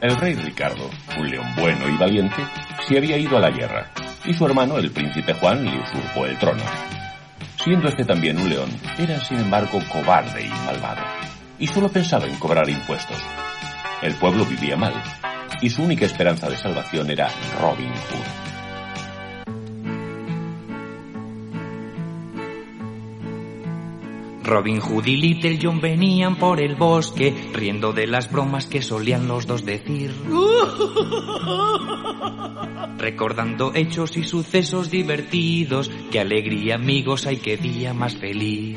El 0.00 0.16
rey 0.16 0.34
Ricardo, 0.34 0.88
un 1.18 1.30
león 1.30 1.46
bueno 1.56 1.86
y 1.86 1.96
valiente, 1.98 2.42
se 2.88 2.96
había 2.96 3.18
ido 3.18 3.36
a 3.36 3.40
la 3.40 3.50
guerra, 3.50 3.90
y 4.24 4.32
su 4.32 4.46
hermano, 4.46 4.78
el 4.78 4.90
príncipe 4.90 5.34
Juan, 5.34 5.62
le 5.62 5.78
usurpó 5.78 6.24
el 6.24 6.38
trono. 6.38 6.62
Siendo 7.62 7.86
este 7.86 8.06
también 8.06 8.38
un 8.38 8.48
león, 8.48 8.70
era 8.98 9.20
sin 9.20 9.38
embargo 9.38 9.78
cobarde 9.92 10.46
y 10.46 10.48
malvado, 10.64 11.02
y 11.58 11.66
solo 11.66 11.90
pensaba 11.90 12.26
en 12.26 12.36
cobrar 12.36 12.70
impuestos. 12.70 13.18
El 14.00 14.14
pueblo 14.14 14.46
vivía 14.46 14.74
mal, 14.74 14.94
y 15.60 15.68
su 15.68 15.82
única 15.82 16.06
esperanza 16.06 16.48
de 16.48 16.56
salvación 16.56 17.10
era 17.10 17.28
Robin 17.60 17.92
Hood. 17.92 18.49
Robin 24.50 24.80
Hood 24.80 25.06
y 25.06 25.16
Little 25.16 25.58
John 25.62 25.80
venían 25.80 26.34
por 26.34 26.60
el 26.60 26.74
bosque, 26.74 27.32
riendo 27.54 27.92
de 27.92 28.08
las 28.08 28.32
bromas 28.32 28.66
que 28.66 28.82
solían 28.82 29.28
los 29.28 29.46
dos 29.46 29.64
decir. 29.64 30.10
Recordando 32.98 33.72
hechos 33.76 34.16
y 34.16 34.24
sucesos 34.24 34.90
divertidos, 34.90 35.88
qué 36.10 36.18
alegría 36.18 36.74
amigos 36.74 37.26
hay 37.26 37.36
que 37.36 37.58
día 37.58 37.94
más 37.94 38.16
feliz. 38.16 38.76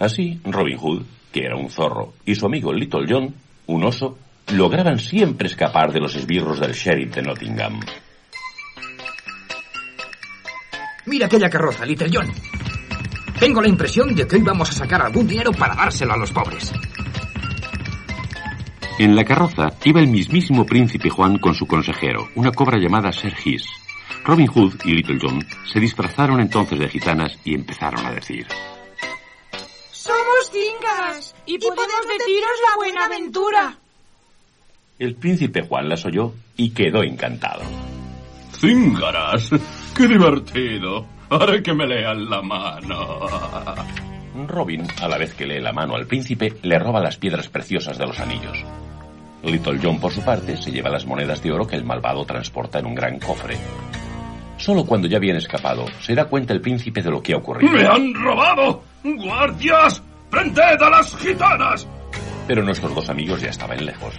Así, 0.00 0.40
Robin 0.44 0.78
Hood, 0.78 1.04
que 1.30 1.44
era 1.44 1.56
un 1.56 1.70
zorro, 1.70 2.14
y 2.26 2.34
su 2.34 2.46
amigo 2.46 2.72
Little 2.72 3.06
John, 3.08 3.32
un 3.68 3.84
oso, 3.84 4.18
lograban 4.52 4.98
siempre 4.98 5.46
escapar 5.46 5.92
de 5.92 6.00
los 6.00 6.16
esbirros 6.16 6.58
del 6.58 6.72
sheriff 6.72 7.14
de 7.14 7.22
Nottingham. 7.22 7.78
Mira 11.06 11.26
aquella 11.26 11.48
carroza, 11.48 11.86
Little 11.86 12.10
John. 12.12 12.32
Tengo 13.38 13.60
la 13.60 13.68
impresión 13.68 14.14
de 14.14 14.26
que 14.26 14.36
hoy 14.36 14.42
vamos 14.42 14.70
a 14.70 14.72
sacar 14.72 15.02
algún 15.02 15.26
dinero 15.26 15.52
para 15.52 15.74
dárselo 15.74 16.14
a 16.14 16.16
los 16.16 16.32
pobres. 16.32 16.72
En 18.98 19.14
la 19.14 19.24
carroza 19.24 19.74
iba 19.84 20.00
el 20.00 20.08
mismísimo 20.08 20.64
príncipe 20.64 21.10
Juan 21.10 21.38
con 21.38 21.54
su 21.54 21.66
consejero, 21.66 22.28
una 22.34 22.50
cobra 22.50 22.78
llamada 22.78 23.12
Sergis. 23.12 23.64
Robin 24.24 24.46
Hood 24.48 24.80
y 24.84 24.94
Little 24.94 25.18
John 25.20 25.46
se 25.70 25.78
disfrazaron 25.78 26.40
entonces 26.40 26.78
de 26.78 26.88
gitanas 26.88 27.38
y 27.44 27.54
empezaron 27.54 28.04
a 28.04 28.12
decir... 28.12 28.46
Somos 29.92 30.50
cingas 30.50 31.34
y, 31.44 31.58
podemos, 31.58 32.06
deciros 32.08 32.50
la 32.68 32.76
buena 32.76 33.04
aventura. 33.04 33.78
El 34.98 35.14
príncipe 35.14 35.62
Juan 35.62 35.88
las 35.88 36.04
oyó 36.06 36.32
y 36.56 36.70
quedó 36.70 37.02
encantado. 37.02 37.62
¡Cíngaras! 38.58 39.50
¡Qué 39.96 40.06
divertido! 40.06 41.06
Haré 41.30 41.62
que 41.62 41.72
me 41.72 41.86
lean 41.86 42.28
la 42.28 42.42
mano. 42.42 43.20
Robin, 44.46 44.86
a 45.00 45.08
la 45.08 45.16
vez 45.16 45.34
que 45.34 45.46
lee 45.46 45.60
la 45.60 45.72
mano 45.72 45.94
al 45.94 46.06
príncipe, 46.06 46.54
le 46.62 46.78
roba 46.78 47.00
las 47.00 47.16
piedras 47.16 47.48
preciosas 47.48 47.96
de 47.96 48.06
los 48.06 48.20
anillos. 48.20 48.62
Little 49.42 49.78
John, 49.82 49.98
por 49.98 50.12
su 50.12 50.22
parte, 50.22 50.56
se 50.56 50.70
lleva 50.70 50.90
las 50.90 51.06
monedas 51.06 51.42
de 51.42 51.50
oro 51.50 51.66
que 51.66 51.76
el 51.76 51.84
malvado 51.84 52.24
transporta 52.26 52.78
en 52.78 52.86
un 52.86 52.94
gran 52.94 53.18
cofre. 53.18 53.56
Solo 54.58 54.84
cuando 54.84 55.08
ya 55.08 55.18
viene 55.18 55.38
escapado, 55.38 55.86
se 56.00 56.14
da 56.14 56.26
cuenta 56.26 56.52
el 56.52 56.60
príncipe 56.60 57.02
de 57.02 57.10
lo 57.10 57.22
que 57.22 57.32
ha 57.32 57.38
ocurrido. 57.38 57.72
¡Me 57.72 57.86
han 57.86 58.12
robado! 58.14 58.82
¡Guardias! 59.02 60.02
¡Prended 60.30 60.82
a 60.82 60.90
las 60.90 61.16
gitanas! 61.16 61.88
Pero 62.46 62.62
nuestros 62.62 62.94
dos 62.94 63.08
amigos 63.08 63.40
ya 63.40 63.48
estaban 63.48 63.84
lejos. 63.84 64.14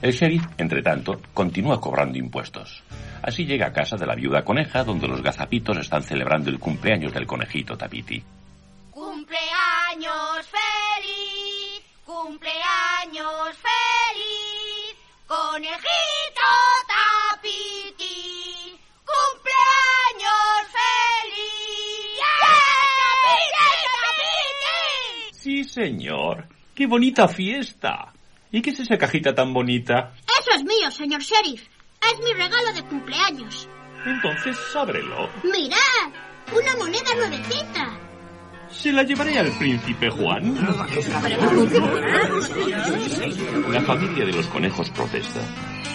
El 0.00 0.12
sheriff, 0.12 0.44
entre 0.58 0.80
tanto, 0.80 1.20
continúa 1.34 1.80
cobrando 1.80 2.18
impuestos. 2.18 2.84
Así 3.20 3.44
llega 3.44 3.66
a 3.66 3.72
casa 3.72 3.96
de 3.96 4.06
la 4.06 4.14
viuda 4.14 4.44
coneja, 4.44 4.84
donde 4.84 5.08
los 5.08 5.22
gazapitos 5.22 5.76
están 5.78 6.04
celebrando 6.04 6.50
el 6.50 6.60
cumpleaños 6.60 7.12
del 7.12 7.26
conejito 7.26 7.76
Tapiti. 7.76 8.22
¡Cumpleaños 8.92 10.46
feliz! 10.46 11.82
¡Cumpleaños 12.04 13.56
feliz! 13.56 14.96
¡Conejito 15.26 16.48
Tapiti! 16.86 18.78
¡Cumpleaños 19.04 20.62
feliz! 20.70 22.22
¡Tapiti! 24.30 25.38
Sí, 25.40 25.64
señor. 25.64 26.46
¡Qué 26.72 26.86
bonita 26.86 27.26
fiesta! 27.26 28.12
¿Y 28.50 28.62
qué 28.62 28.70
es 28.70 28.80
esa 28.80 28.96
cajita 28.96 29.34
tan 29.34 29.52
bonita? 29.52 30.14
Eso 30.40 30.50
es 30.56 30.64
mío, 30.64 30.90
señor 30.90 31.20
sheriff. 31.20 31.66
Es 32.00 32.18
mi 32.24 32.32
regalo 32.32 32.72
de 32.72 32.82
cumpleaños. 32.82 33.68
Entonces 34.06 34.56
ábrelo. 34.74 35.28
Mirad, 35.42 36.12
una 36.56 36.76
moneda 36.76 37.14
nuevecita. 37.14 37.98
Se 38.70 38.92
la 38.92 39.02
llevaré 39.02 39.38
al 39.38 39.50
príncipe 39.52 40.08
Juan. 40.10 40.54
La 43.70 43.80
familia 43.82 44.24
de 44.24 44.32
los 44.32 44.46
conejos 44.46 44.90
protesta, 44.90 45.40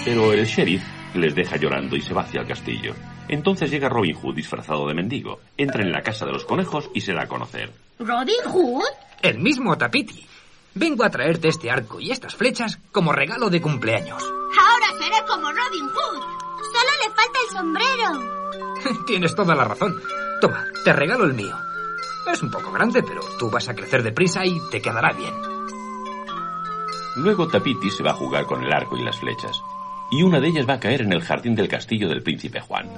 pero 0.03 0.34
el 0.34 0.46
sheriff 0.46 0.84
les 1.16 1.36
deja 1.36 1.58
llorando 1.58 1.96
y 1.96 2.02
se 2.02 2.13
va 2.13 2.24
hacia 2.24 2.42
el 2.42 2.47
castillo. 2.47 2.94
Entonces 3.30 3.72
llega 3.72 3.90
Robin 3.90 4.16
Hood 4.16 4.36
disfrazado 4.36 4.88
de 4.88 4.94
mendigo, 4.94 5.40
entra 5.58 5.81
en 5.81 5.92
la 5.92 6.02
casa 6.02 6.25
de 6.25 6.34
los 6.34 6.46
conejos 6.46 6.90
y 6.94 7.02
se 7.02 7.13
da 7.13 7.24
a 7.24 7.28
conocer. 7.28 7.72
¿Robin 8.00 8.44
Hood? 8.46 8.84
El 9.22 9.40
mismo 9.40 9.78
Tapiti. 9.78 10.28
Vengo 10.75 11.03
a 11.03 11.09
traerte 11.09 11.50
este 11.50 11.69
arco 11.69 12.00
y 12.00 12.11
estas 12.11 12.35
flechas 12.35 12.79
como 12.91 13.11
regalo 13.11 13.50
de 13.50 13.61
cumpleaños. 13.61 14.23
Ahora 14.23 14.88
seré 15.00 15.25
como 15.28 15.51
Robin 15.51 15.88
Hood. 15.88 16.22
Solo 16.72 16.91
le 17.03 17.13
falta 17.13 17.39
el 17.47 17.56
sombrero. 17.56 19.03
Tienes 19.07 19.35
toda 19.35 19.53
la 19.53 19.66
razón. 19.66 19.95
Toma, 20.41 20.66
te 20.83 20.94
regalo 20.94 21.25
el 21.25 21.35
mío. 21.35 21.56
Es 22.31 22.41
un 22.41 22.50
poco 22.50 22.72
grande, 22.72 23.03
pero 23.03 23.22
tú 23.38 23.51
vas 23.51 23.69
a 23.69 23.75
crecer 23.75 24.01
deprisa 24.01 24.45
y 24.45 24.59
te 24.72 24.81
quedará 24.81 25.13
bien. 25.13 25.33
Luego 27.17 27.47
Tapiti 27.47 27.91
se 27.91 28.01
va 28.01 28.12
a 28.12 28.16
jugar 28.16 28.45
con 28.45 28.63
el 28.63 28.73
arco 28.73 28.97
y 28.97 29.03
las 29.03 29.19
flechas, 29.19 29.62
y 30.09 30.23
una 30.23 30.39
de 30.39 30.47
ellas 30.47 30.67
va 30.67 30.75
a 30.75 30.79
caer 30.79 31.01
en 31.01 31.13
el 31.13 31.22
jardín 31.22 31.53
del 31.53 31.67
castillo 31.67 32.09
del 32.09 32.23
príncipe 32.23 32.59
Juan. 32.59 32.89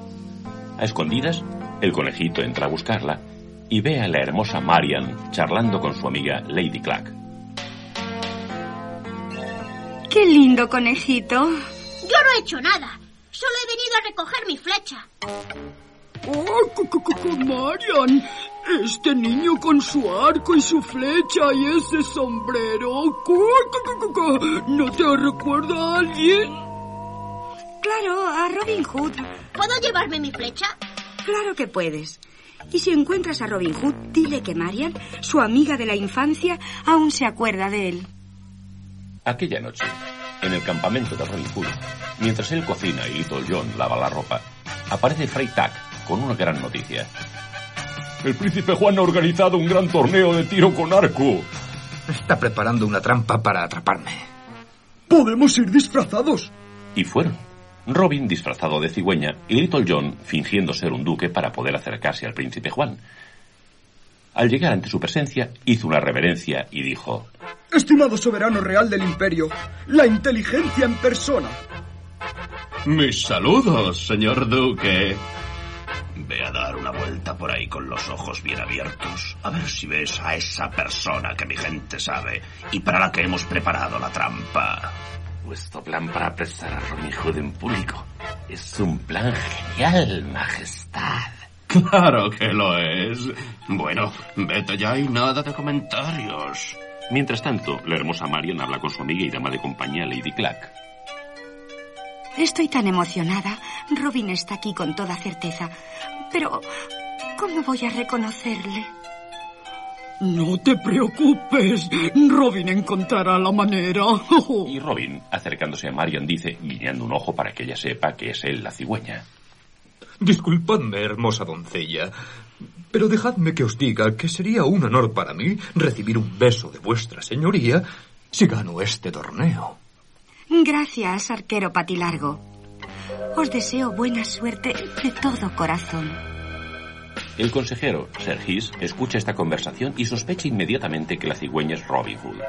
A 0.78 0.86
escondidas, 0.86 1.44
el 1.82 1.92
conejito 1.92 2.42
entra 2.42 2.68
a 2.68 2.70
buscarla 2.70 3.20
y 3.68 3.82
ve 3.82 4.00
a 4.00 4.08
la 4.08 4.20
hermosa 4.20 4.62
Marian 4.62 5.32
charlando 5.32 5.82
con 5.82 5.96
su 5.96 6.08
amiga 6.08 6.42
Lady 6.48 6.80
Clack. 6.80 7.25
¡Qué 10.16 10.26
lindo 10.26 10.70
conejito! 10.70 11.36
Yo 11.36 12.18
no 12.24 12.32
he 12.34 12.40
hecho 12.40 12.62
nada. 12.62 12.98
Solo 13.32 13.52
he 13.62 13.76
venido 13.76 13.98
a 13.98 14.02
recoger 14.08 14.48
mi 14.48 14.58
flecha. 14.58 15.06
¡Oh, 16.30 17.36
Marian! 17.44 18.24
Este 18.82 19.14
niño 19.14 19.60
con 19.60 19.82
su 19.82 20.10
arco 20.10 20.56
y 20.56 20.62
su 20.62 20.82
flecha 20.82 21.52
y 21.54 21.66
ese 21.66 22.02
sombrero. 22.02 23.14
¿No 24.70 24.90
te 24.94 25.18
recuerda 25.18 25.76
a 25.76 25.98
alguien? 26.00 26.48
Claro, 27.82 28.28
a 28.30 28.48
Robin 28.58 28.84
Hood. 28.86 29.12
¿Puedo 29.52 29.82
llevarme 29.82 30.22
mi 30.22 30.32
flecha? 30.32 30.78
Claro 31.26 31.54
que 31.56 31.68
puedes. 31.68 32.22
Y 32.72 32.80
si 32.80 32.92
encuentras 32.92 33.42
a 33.42 33.48
Robin 33.48 33.74
Hood, 33.74 33.96
dile 34.14 34.42
que 34.42 34.56
Marian, 34.56 34.94
su 35.20 35.42
amiga 35.42 35.76
de 35.76 35.86
la 35.86 35.96
infancia, 35.98 36.58
aún 36.86 37.12
se 37.12 37.26
acuerda 37.26 37.70
de 37.70 37.90
él. 37.90 38.08
Aquella 39.28 39.60
noche, 39.60 39.84
en 40.46 40.54
el 40.54 40.64
campamento 40.64 41.16
de 41.16 41.26
Robin 41.26 41.46
Hood, 41.54 41.68
mientras 42.20 42.52
él 42.52 42.64
cocina 42.66 43.08
y 43.08 43.20
Little 43.20 43.44
John 43.48 43.68
lava 43.78 43.98
la 43.98 44.10
ropa, 44.10 44.42
aparece 44.90 45.28
Frey 45.28 45.48
Tack 45.48 46.06
con 46.08 46.22
una 46.22 46.36
gran 46.36 46.62
noticia. 46.62 47.06
El 48.24 48.36
príncipe 48.36 48.74
Juan 48.74 48.98
ha 48.98 49.02
organizado 49.02 49.58
un 49.58 49.66
gran 49.66 49.88
torneo 49.88 50.34
de 50.34 50.44
tiro 50.46 50.74
con 50.74 50.92
arco. 50.94 51.42
Está 52.10 52.40
preparando 52.40 52.88
una 52.88 53.02
trampa 53.02 53.42
para 53.42 53.64
atraparme. 53.64 54.12
Podemos 55.08 55.58
ir 55.58 55.70
disfrazados. 55.70 56.52
Y 56.96 57.04
fueron. 57.04 57.38
Robin 57.88 58.28
disfrazado 58.28 58.80
de 58.80 58.90
cigüeña 58.90 59.36
y 59.48 59.62
Little 59.62 59.86
John 59.88 60.16
fingiendo 60.24 60.74
ser 60.74 60.92
un 60.92 61.04
duque 61.04 61.30
para 61.30 61.52
poder 61.52 61.76
acercarse 61.76 62.26
al 62.26 62.34
príncipe 62.34 62.72
Juan. 62.72 62.98
Al 64.34 64.50
llegar 64.50 64.74
ante 64.74 64.90
su 64.90 65.00
presencia, 65.00 65.52
hizo 65.66 65.88
una 65.88 66.00
reverencia 66.00 66.68
y 66.72 66.82
dijo... 66.82 67.28
Estimado 67.76 68.16
soberano 68.16 68.62
real 68.62 68.90
del 68.90 69.04
imperio, 69.04 69.50
la 69.88 70.08
inteligencia 70.08 70.86
en 70.86 70.94
persona. 70.96 71.50
Mis 72.86 73.24
saludos, 73.24 74.08
señor 74.08 74.48
duque. 74.48 75.14
Ve 76.16 76.46
a 76.46 76.52
dar 76.52 76.78
una 76.78 76.92
vuelta 76.92 77.38
por 77.38 77.52
ahí 77.52 77.68
con 77.68 77.90
los 77.90 78.08
ojos 78.08 78.42
bien 78.42 78.62
abiertos, 78.62 79.36
a 79.44 79.50
ver 79.50 79.68
si 79.68 79.88
ves 79.88 80.22
a 80.22 80.36
esa 80.36 80.72
persona 80.72 81.36
que 81.36 81.46
mi 81.46 81.58
gente 81.58 82.00
sabe 82.00 82.42
y 82.72 82.80
para 82.80 83.00
la 83.00 83.12
que 83.12 83.24
hemos 83.24 83.44
preparado 83.44 84.00
la 84.00 84.10
trampa. 84.10 84.94
Vuestro 85.44 85.84
plan 85.84 86.08
para 86.08 86.28
apresar 86.28 86.74
a 86.74 86.80
Robin 86.80 87.12
Hood 87.12 87.38
en 87.38 87.52
público 87.52 88.06
es 88.48 88.80
un 88.80 89.00
plan 89.00 89.34
genial, 89.34 90.24
Majestad. 90.32 91.34
Claro 91.68 92.30
que 92.30 92.48
lo 92.54 92.78
es. 92.78 93.20
Bueno, 93.68 94.14
vete 94.38 94.78
ya 94.78 94.98
y 94.98 95.10
nada 95.10 95.44
de 95.44 95.54
comentarios. 95.54 96.78
Mientras 97.12 97.42
tanto, 97.42 97.82
la 97.86 97.96
hermosa 97.96 98.28
Marian 98.28 98.62
habla 98.62 98.80
con 98.80 98.90
su 98.90 99.02
amiga 99.02 99.26
y 99.26 99.30
dama 99.30 99.50
de 99.50 99.60
compañía 99.60 100.06
Lady 100.06 100.32
Clack. 100.32 100.72
Estoy 102.38 102.68
tan 102.68 102.88
emocionada. 102.88 103.58
Robin 104.02 104.30
está 104.30 104.56
aquí 104.56 104.74
con 104.74 104.96
toda 104.96 105.16
certeza. 105.16 105.70
Pero, 106.32 106.60
¿cómo 107.38 107.62
voy 107.64 107.86
a 107.86 107.90
reconocerle? 107.90 108.86
No 110.22 110.58
te 110.58 110.78
preocupes. 110.78 111.90
Robin 112.30 112.70
encontrará 112.70 113.38
la 113.38 113.52
manera. 113.52 114.04
Y 114.68 114.80
Robin, 114.80 115.22
acercándose 115.32 115.88
a 115.88 115.92
Marian, 115.92 116.26
dice, 116.26 116.58
guiñando 116.62 117.06
un 117.06 117.14
ojo 117.14 117.34
para 117.34 117.54
que 117.54 117.64
ella 117.64 117.76
sepa 117.76 118.14
que 118.14 118.32
es 118.32 118.44
él 118.44 118.64
la 118.64 118.72
cigüeña. 118.72 119.24
Disculpadme, 120.20 121.04
hermosa 121.04 121.44
doncella, 121.44 122.12
pero 122.96 123.10
dejadme 123.10 123.54
que 123.54 123.66
os 123.66 123.78
diga 123.78 124.16
que 124.16 124.30
sería 124.30 124.64
un 124.64 124.86
honor 124.86 125.12
para 125.12 125.34
mí 125.34 125.58
recibir 125.76 126.18
un 126.18 126.40
beso 126.40 126.72
de 126.72 126.80
vuestra 126.80 127.22
señoría 127.22 127.84
si 128.32 128.48
gano 128.48 128.80
este 128.80 129.12
torneo. 129.12 129.78
Gracias, 130.48 131.30
arquero 131.30 131.74
patilargo. 131.74 132.40
Os 133.36 133.52
deseo 133.52 133.92
buena 133.92 134.24
suerte 134.24 134.70
de 135.04 135.12
todo 135.12 135.54
corazón. 135.58 136.10
El 137.38 137.52
consejero, 137.52 138.08
Sergis, 138.18 138.72
escucha 138.80 139.18
esta 139.18 139.36
conversación 139.36 139.94
y 139.98 140.06
sospecha 140.06 140.48
inmediatamente 140.48 141.18
que 141.18 141.28
la 141.28 141.36
cigüeña 141.36 141.76
es 141.76 141.86
Robin 141.86 142.18
Hood. 142.20 142.40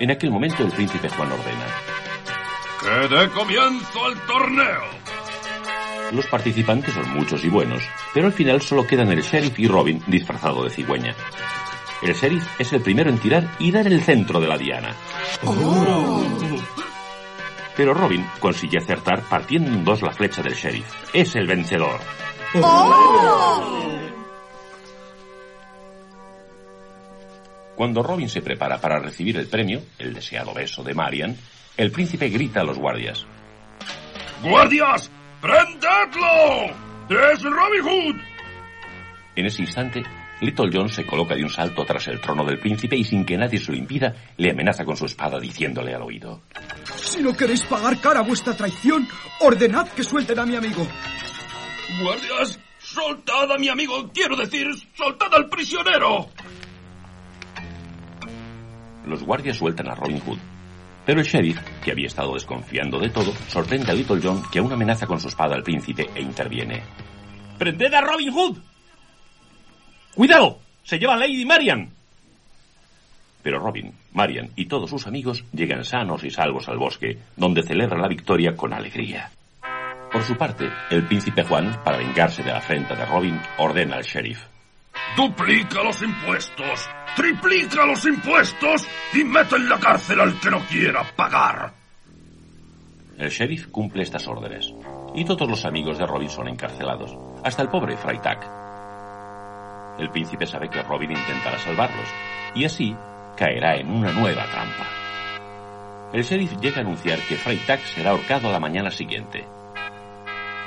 En 0.00 0.10
aquel 0.10 0.32
momento 0.32 0.64
el 0.64 0.72
príncipe 0.72 1.08
Juan 1.10 1.30
ordena. 1.30 1.66
¡Que 2.82 3.14
dé 3.14 3.30
comienzo 3.30 4.04
al 4.04 4.20
torneo! 4.26 5.15
Los 6.12 6.26
participantes 6.26 6.94
son 6.94 7.10
muchos 7.14 7.44
y 7.44 7.48
buenos, 7.48 7.82
pero 8.14 8.26
al 8.26 8.32
final 8.32 8.62
solo 8.62 8.86
quedan 8.86 9.10
el 9.10 9.22
sheriff 9.22 9.58
y 9.58 9.66
Robin 9.66 10.02
disfrazado 10.06 10.64
de 10.64 10.70
cigüeña. 10.70 11.14
El 12.02 12.14
sheriff 12.14 12.46
es 12.60 12.72
el 12.72 12.80
primero 12.80 13.10
en 13.10 13.18
tirar 13.18 13.48
y 13.58 13.70
dar 13.72 13.86
el 13.86 14.02
centro 14.02 14.38
de 14.40 14.46
la 14.46 14.56
diana. 14.56 14.94
Pero 17.76 17.94
Robin 17.94 18.24
consigue 18.38 18.78
acertar 18.78 19.22
partiendo 19.22 19.70
en 19.70 19.84
dos 19.84 20.02
la 20.02 20.12
flecha 20.12 20.42
del 20.42 20.54
sheriff. 20.54 20.86
Es 21.12 21.34
el 21.34 21.46
vencedor. 21.46 21.98
Cuando 27.74 28.02
Robin 28.02 28.28
se 28.28 28.40
prepara 28.40 28.78
para 28.78 28.98
recibir 28.98 29.36
el 29.36 29.48
premio, 29.48 29.82
el 29.98 30.14
deseado 30.14 30.54
beso 30.54 30.82
de 30.82 30.94
Marian, 30.94 31.36
el 31.76 31.90
príncipe 31.90 32.28
grita 32.28 32.60
a 32.60 32.64
los 32.64 32.78
guardias. 32.78 33.26
¡Guardias! 34.42 35.10
¡Prendedlo! 35.40 36.74
¡Es 37.08 37.42
Robin 37.42 37.82
Hood! 37.82 38.16
En 39.36 39.46
ese 39.46 39.62
instante, 39.62 40.02
Little 40.40 40.70
John 40.72 40.88
se 40.88 41.04
coloca 41.06 41.34
de 41.34 41.42
un 41.42 41.50
salto 41.50 41.84
tras 41.84 42.08
el 42.08 42.20
trono 42.20 42.44
del 42.44 42.58
príncipe 42.58 42.96
y 42.96 43.04
sin 43.04 43.24
que 43.24 43.36
nadie 43.36 43.58
se 43.58 43.70
lo 43.70 43.78
impida, 43.78 44.14
le 44.36 44.50
amenaza 44.50 44.84
con 44.84 44.96
su 44.96 45.06
espada 45.06 45.38
diciéndole 45.38 45.94
al 45.94 46.02
oído. 46.02 46.42
Si 46.94 47.22
no 47.22 47.34
queréis 47.34 47.62
pagar 47.64 48.00
cara 48.00 48.20
a 48.20 48.22
vuestra 48.22 48.56
traición, 48.56 49.06
ordenad 49.40 49.88
que 49.88 50.02
suelten 50.02 50.38
a 50.38 50.46
mi 50.46 50.56
amigo. 50.56 50.86
¡Guardias! 52.02 52.58
¡Soltad 52.78 53.52
a 53.52 53.58
mi 53.58 53.68
amigo! 53.68 54.10
Quiero 54.12 54.36
decir, 54.36 54.66
soltad 54.94 55.32
al 55.34 55.48
prisionero. 55.48 56.28
Los 59.06 59.22
guardias 59.22 59.56
sueltan 59.56 59.88
a 59.88 59.94
Robin 59.94 60.20
Hood. 60.20 60.38
Pero 61.06 61.20
el 61.20 61.26
sheriff, 61.26 61.60
que 61.84 61.92
había 61.92 62.08
estado 62.08 62.34
desconfiando 62.34 62.98
de 62.98 63.10
todo, 63.10 63.32
sorprende 63.46 63.92
a 63.92 63.94
Little 63.94 64.20
John 64.20 64.42
que 64.50 64.58
aún 64.58 64.72
amenaza 64.72 65.06
con 65.06 65.20
su 65.20 65.28
espada 65.28 65.54
al 65.54 65.62
príncipe 65.62 66.10
e 66.12 66.20
interviene. 66.20 66.82
¡Prended 67.56 67.94
a 67.94 68.00
Robin 68.00 68.32
Hood! 68.32 68.58
¡Cuidado! 70.16 70.58
¡Se 70.82 70.98
lleva 70.98 71.14
a 71.14 71.16
Lady 71.16 71.44
Marian! 71.44 71.90
Pero 73.42 73.60
Robin, 73.60 73.92
Marian 74.12 74.50
y 74.56 74.66
todos 74.66 74.90
sus 74.90 75.06
amigos 75.06 75.44
llegan 75.52 75.84
sanos 75.84 76.24
y 76.24 76.30
salvos 76.30 76.68
al 76.68 76.78
bosque, 76.78 77.18
donde 77.36 77.62
celebran 77.62 78.02
la 78.02 78.08
victoria 78.08 78.56
con 78.56 78.72
alegría. 78.72 79.30
Por 80.10 80.22
su 80.22 80.36
parte, 80.36 80.68
el 80.90 81.06
príncipe 81.06 81.44
Juan, 81.44 81.80
para 81.84 81.98
vengarse 81.98 82.42
de 82.42 82.50
la 82.50 82.58
afrenta 82.58 82.96
de 82.96 83.06
Robin, 83.06 83.40
ordena 83.58 83.96
al 83.96 84.02
sheriff. 84.02 84.55
Duplica 85.14 85.82
los 85.82 86.02
impuestos, 86.02 86.88
triplica 87.14 87.86
los 87.86 88.04
impuestos 88.04 88.86
y 89.14 89.24
mete 89.24 89.56
en 89.56 89.68
la 89.68 89.78
cárcel 89.78 90.20
al 90.20 90.40
que 90.40 90.50
no 90.50 90.60
quiera 90.66 91.04
pagar. 91.14 91.72
El 93.18 93.30
sheriff 93.30 93.68
cumple 93.68 94.02
estas 94.02 94.26
órdenes, 94.26 94.74
y 95.14 95.24
todos 95.24 95.48
los 95.48 95.64
amigos 95.64 95.96
de 95.96 96.06
Robin 96.06 96.28
son 96.28 96.48
encarcelados, 96.48 97.16
hasta 97.44 97.62
el 97.62 97.68
pobre 97.68 97.96
Freitag. 97.96 98.40
El 99.98 100.10
príncipe 100.10 100.46
sabe 100.46 100.68
que 100.68 100.82
Robin 100.82 101.12
intentará 101.12 101.58
salvarlos, 101.58 102.08
y 102.54 102.64
así 102.64 102.94
caerá 103.36 103.76
en 103.76 103.90
una 103.90 104.12
nueva 104.12 104.44
trampa. 104.44 104.86
El 106.12 106.22
sheriff 106.22 106.60
llega 106.60 106.78
a 106.78 106.80
anunciar 106.80 107.18
que 107.20 107.36
Freitag 107.36 107.80
será 107.80 108.10
ahorcado 108.10 108.52
la 108.52 108.60
mañana 108.60 108.90
siguiente. 108.90 109.46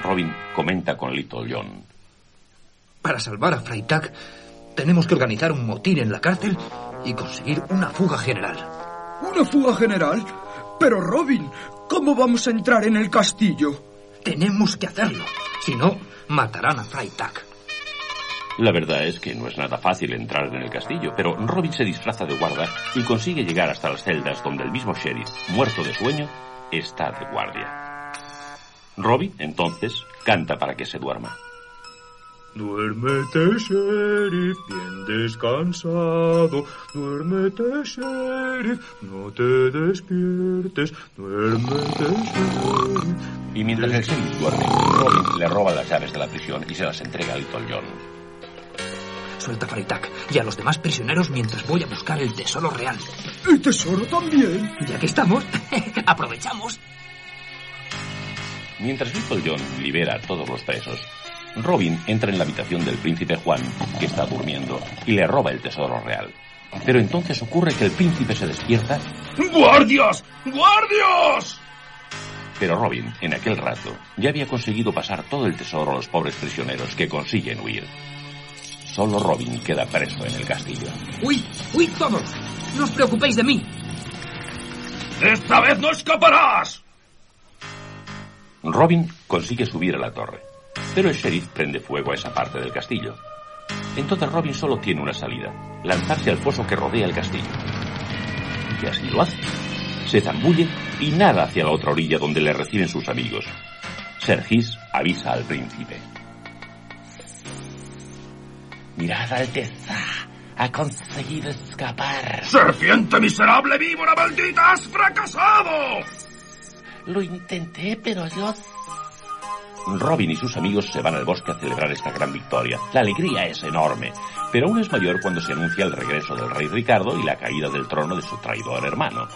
Robin 0.01 0.33
comenta 0.55 0.97
con 0.97 1.13
Little 1.13 1.47
John. 1.49 1.83
Para 3.01 3.19
salvar 3.19 3.53
a 3.53 3.59
Freitag, 3.61 4.11
tenemos 4.75 5.07
que 5.07 5.13
organizar 5.13 5.51
un 5.51 5.65
motín 5.65 5.99
en 5.99 6.11
la 6.11 6.19
cárcel 6.19 6.57
y 7.05 7.13
conseguir 7.13 7.63
una 7.69 7.89
fuga 7.89 8.17
general. 8.17 8.57
¿Una 9.21 9.45
fuga 9.45 9.75
general? 9.75 10.23
Pero 10.79 10.99
Robin, 10.99 11.49
¿cómo 11.89 12.13
vamos 12.13 12.47
a 12.47 12.51
entrar 12.51 12.83
en 12.85 12.97
el 12.97 13.09
castillo? 13.09 13.83
Tenemos 14.23 14.75
que 14.77 14.87
hacerlo. 14.87 15.23
Si 15.61 15.75
no, 15.75 15.97
matarán 16.27 16.79
a 16.79 16.83
Freitag. 16.83 17.33
La 18.57 18.73
verdad 18.73 19.05
es 19.05 19.21
que 19.21 19.33
no 19.33 19.47
es 19.47 19.57
nada 19.57 19.77
fácil 19.77 20.13
entrar 20.13 20.53
en 20.53 20.61
el 20.61 20.69
castillo, 20.69 21.13
pero 21.15 21.35
Robin 21.35 21.71
se 21.71 21.85
disfraza 21.85 22.25
de 22.25 22.37
guarda 22.37 22.67
y 22.93 23.03
consigue 23.03 23.45
llegar 23.45 23.69
hasta 23.69 23.89
las 23.89 24.03
celdas 24.03 24.43
donde 24.43 24.63
el 24.63 24.71
mismo 24.71 24.93
sheriff, 24.93 25.29
muerto 25.49 25.81
de 25.81 25.93
sueño, 25.93 26.27
está 26.69 27.11
de 27.11 27.25
guardia. 27.31 28.11
Robin, 28.97 29.33
entonces, 29.39 30.03
canta 30.25 30.57
para 30.57 30.75
que 30.75 30.85
se 30.85 30.99
duerma. 30.99 31.37
Duérmete, 32.59 33.57
sheriff, 33.57 34.57
bien 34.67 35.05
descansado. 35.05 36.65
Duérmete, 36.93 37.63
sheriff, 37.85 38.81
no 39.01 39.31
te 39.31 39.71
despiertes. 39.71 40.91
Duérmete, 41.15 42.03
sheriff. 42.03 43.55
Y 43.55 43.63
mientras 43.63 43.93
el 43.93 44.03
sheriff 44.03 44.39
duerme, 44.41 44.65
Robin 44.65 45.39
le 45.39 45.47
roba 45.47 45.71
las 45.71 45.87
llaves 45.87 46.11
de 46.11 46.19
la 46.19 46.27
prisión 46.27 46.65
y 46.69 46.75
se 46.75 46.83
las 46.83 46.99
entrega 46.99 47.33
a 47.33 47.37
Little 47.37 47.65
John. 47.69 47.85
Suelta 49.37 49.65
a 49.65 49.69
Freitag 49.69 50.09
y 50.29 50.37
a 50.39 50.43
los 50.43 50.57
demás 50.57 50.77
prisioneros 50.79 51.29
mientras 51.29 51.65
voy 51.65 51.81
a 51.83 51.87
buscar 51.87 52.21
el 52.21 52.33
tesoro 52.33 52.71
real. 52.71 52.97
¿El 53.49 53.61
tesoro 53.61 54.05
también? 54.05 54.69
Ya 54.85 54.99
que 54.99 55.05
estamos, 55.05 55.45
aprovechamos. 56.05 56.77
Mientras 58.81 59.15
Little 59.15 59.49
John 59.49 59.81
libera 59.81 60.15
a 60.15 60.19
todos 60.19 60.47
los 60.49 60.61
presos, 60.63 60.99
Robin 61.57 61.99
entra 62.07 62.31
en 62.31 62.37
la 62.37 62.43
habitación 62.43 62.85
del 62.85 62.97
príncipe 62.97 63.35
Juan, 63.35 63.61
que 63.99 64.05
está 64.05 64.25
durmiendo, 64.25 64.79
y 65.05 65.13
le 65.13 65.27
roba 65.27 65.51
el 65.51 65.61
tesoro 65.61 65.99
real. 66.01 66.33
Pero 66.85 66.99
entonces 66.99 67.41
ocurre 67.41 67.73
que 67.73 67.85
el 67.85 67.91
príncipe 67.91 68.35
se 68.35 68.47
despierta. 68.47 68.99
¡Guardias! 69.51 70.23
¡Guardias! 70.45 71.59
Pero 72.59 72.75
Robin, 72.75 73.13
en 73.21 73.33
aquel 73.33 73.57
rato, 73.57 73.97
ya 74.17 74.29
había 74.29 74.45
conseguido 74.45 74.91
pasar 74.91 75.23
todo 75.23 75.45
el 75.45 75.55
tesoro 75.55 75.91
a 75.91 75.95
los 75.95 76.07
pobres 76.07 76.35
prisioneros 76.35 76.93
que 76.95 77.07
consiguen 77.07 77.59
huir. 77.61 77.85
Solo 78.85 79.19
Robin 79.19 79.59
queda 79.61 79.85
preso 79.85 80.25
en 80.25 80.35
el 80.35 80.45
castillo. 80.45 80.87
¡Uy! 81.23 81.45
¡Uy 81.73 81.87
todos! 81.87 82.23
No 82.75 82.83
os 82.83 82.91
preocupéis 82.91 83.35
de 83.35 83.43
mí. 83.43 83.65
¡Esta 85.21 85.61
vez 85.61 85.79
no 85.79 85.91
escaparás! 85.91 86.81
Robin 88.63 89.07
consigue 89.27 89.65
subir 89.65 89.95
a 89.95 89.99
la 89.99 90.11
torre, 90.11 90.41
el 91.07 91.15
sheriff 91.15 91.47
prende 91.47 91.79
fuego 91.79 92.11
a 92.11 92.15
esa 92.15 92.33
parte 92.33 92.59
del 92.59 92.71
castillo. 92.71 93.15
Entonces 93.95 94.31
Robin 94.31 94.53
solo 94.53 94.77
tiene 94.77 95.01
una 95.01 95.13
salida, 95.13 95.53
lanzarse 95.83 96.31
al 96.31 96.37
foso 96.37 96.65
que 96.65 96.75
rodea 96.75 97.05
el 97.05 97.13
castillo. 97.13 97.49
Y 98.81 98.85
así 98.85 99.09
lo 99.09 99.21
hace. 99.21 99.37
Se 100.07 100.21
zambulle 100.21 100.67
y 100.99 101.11
nada 101.11 101.43
hacia 101.43 101.63
la 101.63 101.71
otra 101.71 101.91
orilla 101.91 102.17
donde 102.17 102.41
le 102.41 102.53
reciben 102.53 102.87
sus 102.87 103.07
amigos. 103.09 103.45
Sergis 104.19 104.77
avisa 104.91 105.33
al 105.33 105.43
príncipe. 105.43 105.97
Mirad, 108.97 109.31
Alteza. 109.31 109.97
Ha 110.57 110.71
conseguido 110.71 111.49
escapar. 111.49 112.43
¡Serpiente 112.43 113.17
miserable, 113.19 113.77
víbora 113.77 114.13
maldita! 114.13 114.71
¡Has 114.71 114.87
fracasado! 114.87 116.03
Lo 117.05 117.21
intenté, 117.21 117.97
pero 118.03 118.27
yo... 118.27 118.53
Robin 119.97 120.31
y 120.31 120.35
sus 120.35 120.57
amigos 120.57 120.87
se 120.91 121.01
van 121.01 121.15
al 121.15 121.23
bosque 121.23 121.51
a 121.51 121.55
celebrar 121.57 121.89
esta 121.89 122.11
gran 122.11 122.33
victoria. 122.33 122.77
La 122.91 122.99
alegría 122.99 123.45
es 123.45 123.63
enorme, 123.63 124.11
pero 124.51 124.67
aún 124.67 124.79
es 124.79 124.91
mayor 124.91 125.21
cuando 125.21 125.39
se 125.39 125.53
anuncia 125.53 125.85
el 125.85 125.93
regreso 125.93 126.35
del 126.35 126.49
rey 126.49 126.67
Ricardo 126.67 127.17
y 127.17 127.23
la 127.23 127.37
caída 127.37 127.69
del 127.69 127.87
trono 127.87 128.17
de 128.17 128.21
su 128.21 128.35
traidor 128.37 128.85
hermano. 128.85 129.29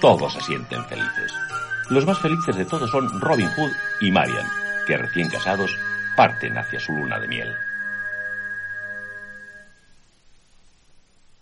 Todos 0.00 0.32
se 0.32 0.40
sienten 0.40 0.82
felices. 0.86 1.34
Los 1.90 2.06
más 2.06 2.18
felices 2.18 2.56
de 2.56 2.64
todos 2.64 2.90
son 2.90 3.20
Robin 3.20 3.48
Hood 3.48 3.72
y 4.00 4.10
Marian, 4.10 4.46
que 4.86 4.96
recién 4.96 5.28
casados 5.28 5.76
parten 6.16 6.56
hacia 6.56 6.80
su 6.80 6.92
luna 6.92 7.18
de 7.18 7.28
miel. 7.28 7.69